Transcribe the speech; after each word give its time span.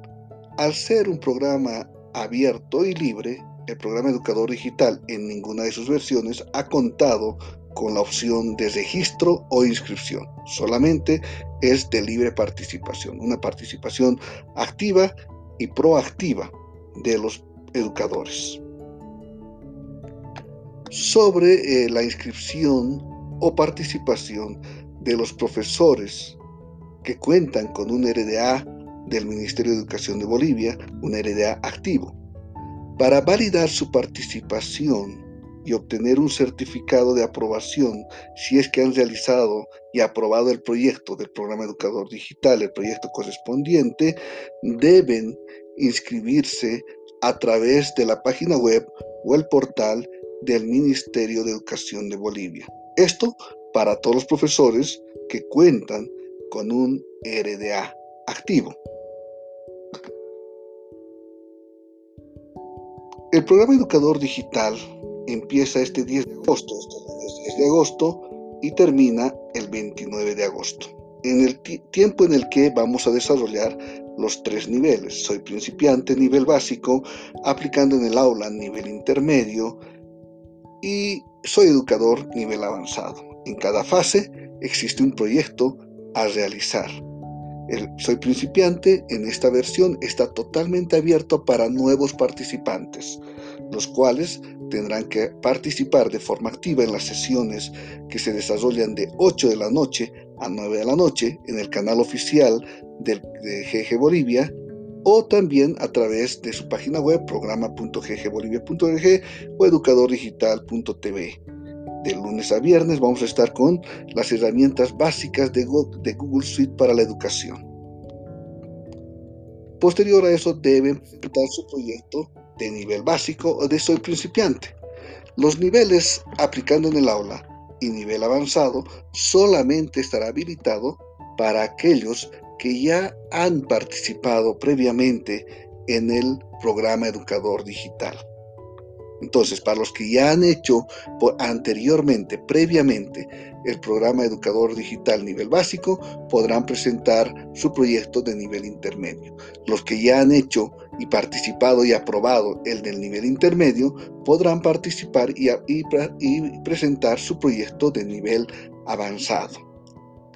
Al 0.58 0.74
ser 0.74 1.08
un 1.08 1.20
programa 1.20 1.88
abierto 2.16 2.84
y 2.84 2.96
libre, 2.96 3.40
el 3.68 3.78
programa 3.78 4.10
Educador 4.10 4.50
Digital 4.50 5.02
en 5.08 5.28
ninguna 5.28 5.64
de 5.64 5.72
sus 5.72 5.90
versiones 5.90 6.44
ha 6.54 6.68
contado 6.68 7.38
con 7.76 7.94
la 7.94 8.02
opción 8.02 8.56
de 8.56 8.70
registro 8.70 9.46
o 9.50 9.66
inscripción. 9.66 10.26
Solamente 10.46 11.22
es 11.62 11.90
de 11.90 12.02
libre 12.02 12.32
participación, 12.32 13.20
una 13.20 13.40
participación 13.40 14.20
activa 14.56 15.14
y 15.60 15.68
proactiva 15.68 16.50
de 17.04 17.18
los 17.18 17.44
educadores. 17.74 18.60
Sobre 20.90 21.86
eh, 21.86 21.90
la 21.90 22.02
inscripción 22.02 23.02
o 23.42 23.54
participación 23.54 24.60
de 25.02 25.18
los 25.18 25.34
profesores 25.34 26.38
que 27.04 27.18
cuentan 27.18 27.68
con 27.74 27.92
un 27.92 28.04
RDA 28.04 28.66
del 29.08 29.26
Ministerio 29.26 29.74
de 29.74 29.80
Educación 29.80 30.20
de 30.20 30.26
Bolivia, 30.26 30.78
un 31.02 31.14
RDA 31.14 31.60
activo. 31.64 32.27
Para 32.98 33.22
validar 33.22 33.70
su 33.70 33.92
participación 33.92 35.24
y 35.66 35.74
obtener 35.74 36.20
un 36.20 36.30
certificado 36.30 37.14
de 37.14 37.24
aprobación 37.24 38.04
si 38.36 38.58
es 38.58 38.70
que 38.70 38.82
han 38.82 38.96
realizado 38.96 39.68
y 39.94 40.00
aprobado 40.00 40.50
el 40.50 40.62
proyecto 40.64 41.16
del 41.16 41.30
programa 41.30 41.66
Educador 41.66 42.10
Digital, 42.10 42.62
el 42.62 42.72
proyecto 42.72 43.10
correspondiente, 43.14 44.16
deben 44.64 45.38
inscribirse 45.78 46.82
a 47.22 47.38
través 47.38 47.94
de 47.96 48.06
la 48.06 48.22
página 48.24 48.58
web 48.58 48.88
o 49.26 49.36
el 49.36 49.48
portal 49.50 50.10
del 50.42 50.66
Ministerio 50.66 51.44
de 51.44 51.52
Educación 51.52 52.10
de 52.10 52.16
Bolivia. 52.16 52.66
Esto 52.96 53.36
para 53.74 53.96
todos 53.98 54.16
los 54.16 54.26
profesores 54.26 55.00
que 55.30 55.42
cuentan 55.50 56.10
con 56.50 56.72
un 56.72 57.04
RDA 57.24 57.94
activo. 58.28 58.76
El 63.34 63.44
programa 63.44 63.76
Educador 63.76 64.20
Digital 64.20 64.76
empieza 65.28 65.82
este 65.82 66.06
10 66.06 66.26
de 66.28 66.34
agosto, 66.34 66.74
este 66.80 67.44
10 67.44 67.58
de 67.58 67.66
agosto 67.66 68.22
y 68.62 68.72
termina 68.72 69.36
el 69.54 69.68
29 69.68 70.34
de 70.34 70.46
agosto. 70.46 70.88
En 71.24 71.42
el 71.42 71.60
tiempo 71.92 72.24
en 72.24 72.34
el 72.34 72.48
que 72.48 72.70
vamos 72.70 73.06
a 73.06 73.12
desarrollar 73.12 73.78
los 74.18 74.42
tres 74.44 74.70
niveles. 74.70 75.26
Soy 75.26 75.40
principiante, 75.40 76.16
nivel 76.16 76.46
básico, 76.46 77.04
aplicando 77.44 77.98
en 77.98 78.06
el 78.06 78.18
aula 78.18 78.50
nivel 78.50 78.88
intermedio 78.88 79.78
y 80.82 81.22
soy 81.44 81.68
educador 81.68 82.34
nivel 82.34 82.64
avanzado. 82.64 83.22
En 83.46 83.56
cada 83.56 83.84
fase 83.84 84.32
existe 84.62 85.04
un 85.04 85.12
proyecto 85.12 85.78
a 86.16 86.28
realizar. 86.28 86.90
El 87.70 87.90
Soy 87.98 88.16
principiante 88.18 89.04
en 89.10 89.28
esta 89.28 89.50
versión 89.50 89.98
está 90.02 90.32
totalmente 90.34 90.96
abierto 90.96 91.44
para 91.44 91.70
nuevos 91.70 92.14
participantes, 92.14 93.20
los 93.72 93.88
cuales 93.88 94.42
tendrán 94.70 95.10
que 95.10 95.28
participar 95.42 96.10
de 96.10 96.20
forma 96.20 96.50
activa 96.50 96.84
en 96.84 96.92
las 96.94 97.04
sesiones 97.04 97.72
que 98.10 98.20
se 98.20 98.34
desarrollan 98.34 98.96
de 98.96 99.10
8 99.18 99.50
de 99.50 99.56
la 99.58 99.70
noche 99.70 100.12
a 100.40 100.50
9 100.50 100.78
de 100.78 100.86
la 100.86 100.96
noche 100.96 101.40
en 101.48 101.60
el 101.60 101.70
canal 101.70 102.00
oficial 102.00 102.64
de 103.02 103.20
GG 103.20 103.98
Bolivia 103.98 104.52
o 105.04 105.26
también 105.26 105.76
a 105.80 105.88
través 105.88 106.42
de 106.42 106.52
su 106.52 106.68
página 106.68 107.00
web 107.00 107.26
programa.ggbolivia.org 107.26 109.22
o 109.58 109.66
educadordigital.tv. 109.66 111.57
De 112.04 112.14
lunes 112.16 112.52
a 112.52 112.60
viernes 112.60 113.00
vamos 113.00 113.22
a 113.22 113.26
estar 113.26 113.54
con 113.54 113.82
las 114.16 114.32
herramientas 114.32 114.96
básicas 114.96 115.52
de 115.52 115.66
Google 115.66 116.46
Suite 116.46 116.74
para 116.78 116.94
la 116.94 117.02
educación. 117.02 117.66
Posterior 119.80 120.26
a 120.26 120.32
eso 120.32 120.54
deben 120.54 121.00
presentar 121.00 121.48
su 121.52 121.68
proyecto 121.68 122.32
de 122.58 122.72
nivel 122.72 123.04
básico 123.04 123.56
o 123.58 123.68
de 123.68 123.78
soy 123.78 123.98
principiante. 123.98 124.76
Los 125.36 125.60
niveles 125.60 126.24
aplicando 126.40 126.88
en 126.88 126.98
el 126.98 127.10
aula 127.10 127.48
y 127.80 127.90
nivel 127.90 128.24
avanzado 128.24 128.84
solamente 129.14 130.02
estará 130.02 130.28
habilitado 130.28 130.98
para 131.38 131.62
aquellos 131.62 132.32
que 132.58 132.82
ya 132.82 133.16
han 133.32 133.62
participado 133.62 134.58
previamente 134.58 135.46
en 135.88 136.10
el 136.10 136.40
programa 136.62 137.08
Educador 137.08 137.64
Digital. 137.64 138.18
Entonces, 139.22 139.62
para 139.62 139.80
los 139.80 139.92
que 139.92 140.10
ya 140.10 140.32
han 140.32 140.44
hecho 140.44 140.86
anteriormente, 141.40 142.38
previamente, 142.38 143.28
el 143.66 143.80
programa 143.80 144.24
Educador 144.24 144.76
Digital 144.76 145.26
nivel 145.26 145.50
básico, 145.50 146.00
podrán 146.30 146.66
presentar 146.66 147.34
su 147.54 147.74
proyecto 147.74 148.22
de 148.22 148.36
nivel 148.36 148.66
intermedio. 148.66 149.36
Los 149.66 149.84
que 149.84 150.02
ya 150.02 150.22
han 150.22 150.32
hecho 150.32 150.72
y 151.00 151.06
participado 151.06 151.84
y 151.84 151.94
aprobado 151.94 152.62
el 152.66 152.82
del 152.82 153.00
nivel 153.00 153.26
intermedio, 153.26 153.94
podrán 154.24 154.62
participar 154.62 155.34
y, 155.36 155.50
presentar 156.64 157.20
su 157.20 157.40
proyecto 157.40 157.92
de 157.92 158.06
nivel 158.06 158.48
avanzado. 158.86 159.60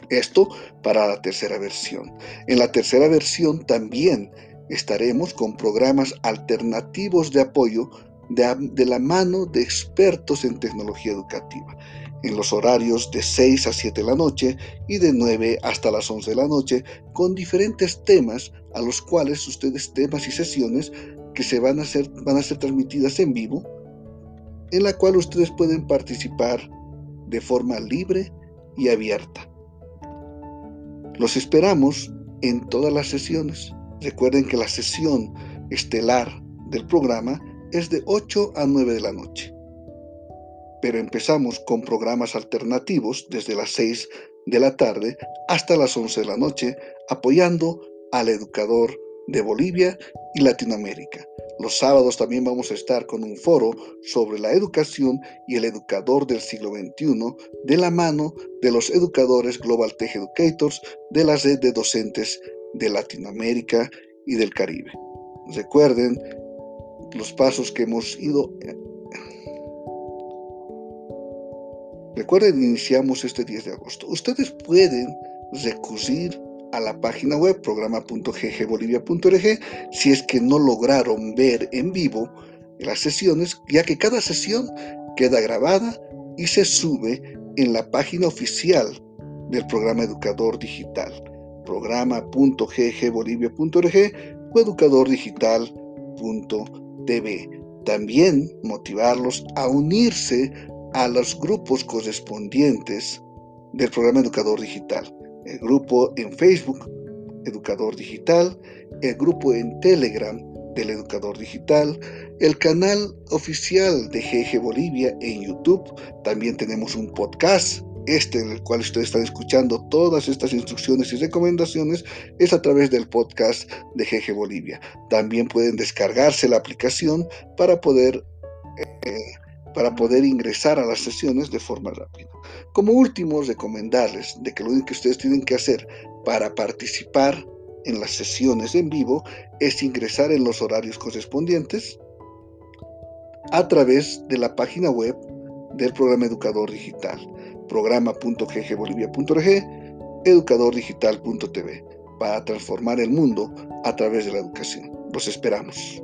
Esto 0.09 0.49
para 0.83 1.07
la 1.07 1.21
tercera 1.21 1.57
versión. 1.57 2.11
En 2.47 2.59
la 2.59 2.71
tercera 2.71 3.07
versión 3.07 3.65
también 3.65 4.29
estaremos 4.69 5.33
con 5.33 5.55
programas 5.55 6.13
alternativos 6.23 7.31
de 7.31 7.41
apoyo 7.41 7.89
de, 8.35 8.85
la 8.85 8.99
mano 8.99 9.45
de 9.45 9.61
expertos 9.61 10.45
en 10.45 10.59
tecnología 10.59 11.11
educativa, 11.11 11.77
en 12.23 12.35
los 12.35 12.53
horarios 12.53 13.09
de 13.11 13.21
6 13.21 13.67
a 13.67 13.73
7 13.73 14.01
de 14.01 14.07
la 14.07 14.15
noche 14.15 14.57
y 14.87 14.97
de 14.97 15.11
9 15.11 15.59
hasta 15.63 15.91
las 15.91 16.09
11 16.09 16.31
de 16.31 16.35
la 16.35 16.47
noche, 16.47 16.83
con 17.13 17.35
diferentes 17.35 18.03
temas 18.05 18.51
a 18.73 18.81
los 18.81 19.01
cuales 19.01 19.47
ustedes, 19.47 19.93
temas 19.93 20.27
y 20.27 20.31
sesiones 20.31 20.91
que 21.33 21.43
se 21.43 21.59
van 21.59 21.79
a 21.79 21.83
hacer, 21.83 22.09
van 22.23 22.37
a 22.37 22.43
ser 22.43 22.57
transmitidas 22.57 23.19
en 23.19 23.33
vivo, 23.33 23.63
en 24.71 24.83
la 24.83 24.93
cual 24.97 25.17
ustedes 25.17 25.51
pueden 25.51 25.85
participar 25.87 26.69
de 27.27 27.41
forma 27.41 27.79
libre 27.79 28.31
y 28.77 28.89
abierta. 28.89 29.49
Los 31.17 31.35
esperamos 31.35 32.11
en 32.41 32.67
todas 32.69 32.93
las 32.93 33.07
sesiones. 33.07 33.73
Recuerden 34.01 34.47
que 34.47 34.57
la 34.57 34.67
sesión 34.67 35.33
estelar 35.69 36.29
del 36.69 36.85
programa 36.87 37.39
es 37.71 37.89
de 37.89 38.01
8 38.05 38.53
a 38.55 38.65
9 38.65 38.93
de 38.93 39.01
la 39.01 39.13
noche. 39.13 39.53
Pero 40.81 40.97
empezamos 40.97 41.59
con 41.61 41.81
programas 41.81 42.35
alternativos 42.35 43.27
desde 43.29 43.55
las 43.55 43.71
6 43.71 44.07
de 44.47 44.59
la 44.59 44.75
tarde 44.75 45.17
hasta 45.47 45.77
las 45.77 45.95
11 45.95 46.21
de 46.21 46.27
la 46.27 46.37
noche, 46.37 46.75
apoyando 47.09 47.79
al 48.11 48.29
educador 48.29 48.91
de 49.27 49.41
Bolivia 49.41 49.97
y 50.35 50.41
Latinoamérica. 50.41 51.25
Los 51.59 51.77
sábados 51.77 52.17
también 52.17 52.43
vamos 52.43 52.71
a 52.71 52.73
estar 52.73 53.05
con 53.05 53.23
un 53.23 53.37
foro 53.37 53.71
sobre 54.01 54.39
la 54.39 54.51
educación 54.51 55.19
y 55.47 55.57
el 55.57 55.65
educador 55.65 56.25
del 56.25 56.41
siglo 56.41 56.71
XXI 56.71 57.35
de 57.65 57.77
la 57.77 57.91
mano 57.91 58.33
de 58.61 58.71
los 58.71 58.89
educadores 58.89 59.59
Global 59.59 59.95
Tech 59.97 60.15
Educators 60.15 60.81
de 61.11 61.23
la 61.23 61.35
red 61.35 61.59
de 61.59 61.71
docentes 61.71 62.41
de 62.73 62.89
Latinoamérica 62.89 63.89
y 64.25 64.35
del 64.35 64.51
Caribe. 64.53 64.91
Recuerden 65.53 66.19
los 67.13 67.33
pasos 67.33 67.71
que 67.71 67.83
hemos 67.83 68.19
ido. 68.19 68.51
Recuerden, 72.15 72.63
iniciamos 72.63 73.23
este 73.23 73.45
10 73.45 73.65
de 73.65 73.73
agosto. 73.73 74.07
Ustedes 74.07 74.49
pueden 74.51 75.15
recurrir 75.63 76.41
a 76.71 76.79
la 76.79 76.99
página 76.99 77.37
web 77.37 77.61
programa.ggbolivia.org 77.61 79.59
si 79.91 80.11
es 80.11 80.23
que 80.23 80.39
no 80.39 80.57
lograron 80.59 81.35
ver 81.35 81.69
en 81.71 81.91
vivo 81.91 82.29
las 82.79 82.99
sesiones, 82.99 83.61
ya 83.69 83.83
que 83.83 83.97
cada 83.97 84.21
sesión 84.21 84.69
queda 85.15 85.39
grabada 85.41 85.99
y 86.37 86.47
se 86.47 86.65
sube 86.65 87.21
en 87.57 87.73
la 87.73 87.91
página 87.91 88.27
oficial 88.27 88.87
del 89.49 89.67
programa 89.67 90.03
Educador 90.03 90.57
Digital, 90.57 91.11
programa.ggbolivia.org 91.65 94.13
o 94.53 94.59
educadordigital.tv. 97.15 97.61
También 97.85 98.49
motivarlos 98.63 99.43
a 99.55 99.67
unirse 99.67 100.51
a 100.93 101.07
los 101.07 101.39
grupos 101.39 101.83
correspondientes 101.83 103.21
del 103.73 103.89
programa 103.89 104.19
Educador 104.19 104.59
Digital 104.59 105.11
el 105.45 105.59
grupo 105.59 106.13
en 106.17 106.31
Facebook, 106.33 106.89
Educador 107.45 107.95
Digital, 107.95 108.57
el 109.01 109.15
grupo 109.15 109.53
en 109.53 109.79
Telegram 109.79 110.39
del 110.75 110.91
Educador 110.91 111.37
Digital, 111.37 111.99
el 112.39 112.57
canal 112.57 113.13
oficial 113.31 114.09
de 114.09 114.21
GG 114.21 114.61
Bolivia 114.61 115.15
en 115.21 115.41
YouTube. 115.41 115.83
También 116.23 116.55
tenemos 116.57 116.95
un 116.95 117.11
podcast, 117.13 117.81
este 118.11 118.39
en 118.39 118.51
el 118.51 118.61
cual 118.63 118.81
ustedes 118.81 119.07
están 119.07 119.23
escuchando 119.23 119.87
todas 119.89 120.27
estas 120.27 120.53
instrucciones 120.53 121.11
y 121.13 121.17
recomendaciones, 121.17 122.03
es 122.39 122.53
a 122.53 122.61
través 122.61 122.91
del 122.91 123.07
podcast 123.07 123.71
de 123.95 124.05
GG 124.05 124.33
Bolivia. 124.33 124.79
También 125.09 125.47
pueden 125.47 125.75
descargarse 125.75 126.47
la 126.47 126.57
aplicación 126.57 127.27
para 127.57 127.79
poder 127.79 128.23
eh, 129.03 129.17
para 129.73 129.95
poder 129.95 130.25
ingresar 130.25 130.79
a 130.79 130.85
las 130.85 130.99
sesiones 130.99 131.49
de 131.49 131.59
forma 131.59 131.91
rápida. 131.91 132.29
Como 132.73 132.91
último, 132.91 133.41
recomendarles 133.41 134.35
de 134.41 134.53
que 134.53 134.63
lo 134.63 134.71
único 134.71 134.87
que 134.87 134.93
ustedes 134.93 135.17
tienen 135.17 135.43
que 135.43 135.55
hacer 135.55 135.87
para 136.25 136.53
participar 136.53 137.45
en 137.85 137.99
las 137.99 138.11
sesiones 138.11 138.75
en 138.75 138.89
vivo 138.89 139.23
es 139.59 139.81
ingresar 139.81 140.31
en 140.31 140.43
los 140.43 140.61
horarios 140.61 140.97
correspondientes 140.97 141.97
a 143.51 143.67
través 143.67 144.21
de 144.27 144.37
la 144.37 144.55
página 144.55 144.89
web 144.89 145.15
del 145.75 145.93
programa 145.93 146.25
Educador 146.25 146.71
Digital, 146.71 147.19
programa.ggbolivia.org, 147.67 149.47
educadordigital.tv, 150.25 151.85
para 152.19 152.43
transformar 152.45 152.99
el 152.99 153.09
mundo 153.09 153.53
a 153.83 153.95
través 153.95 154.25
de 154.25 154.33
la 154.33 154.39
educación. 154.39 154.91
Los 155.13 155.27
esperamos. 155.27 156.01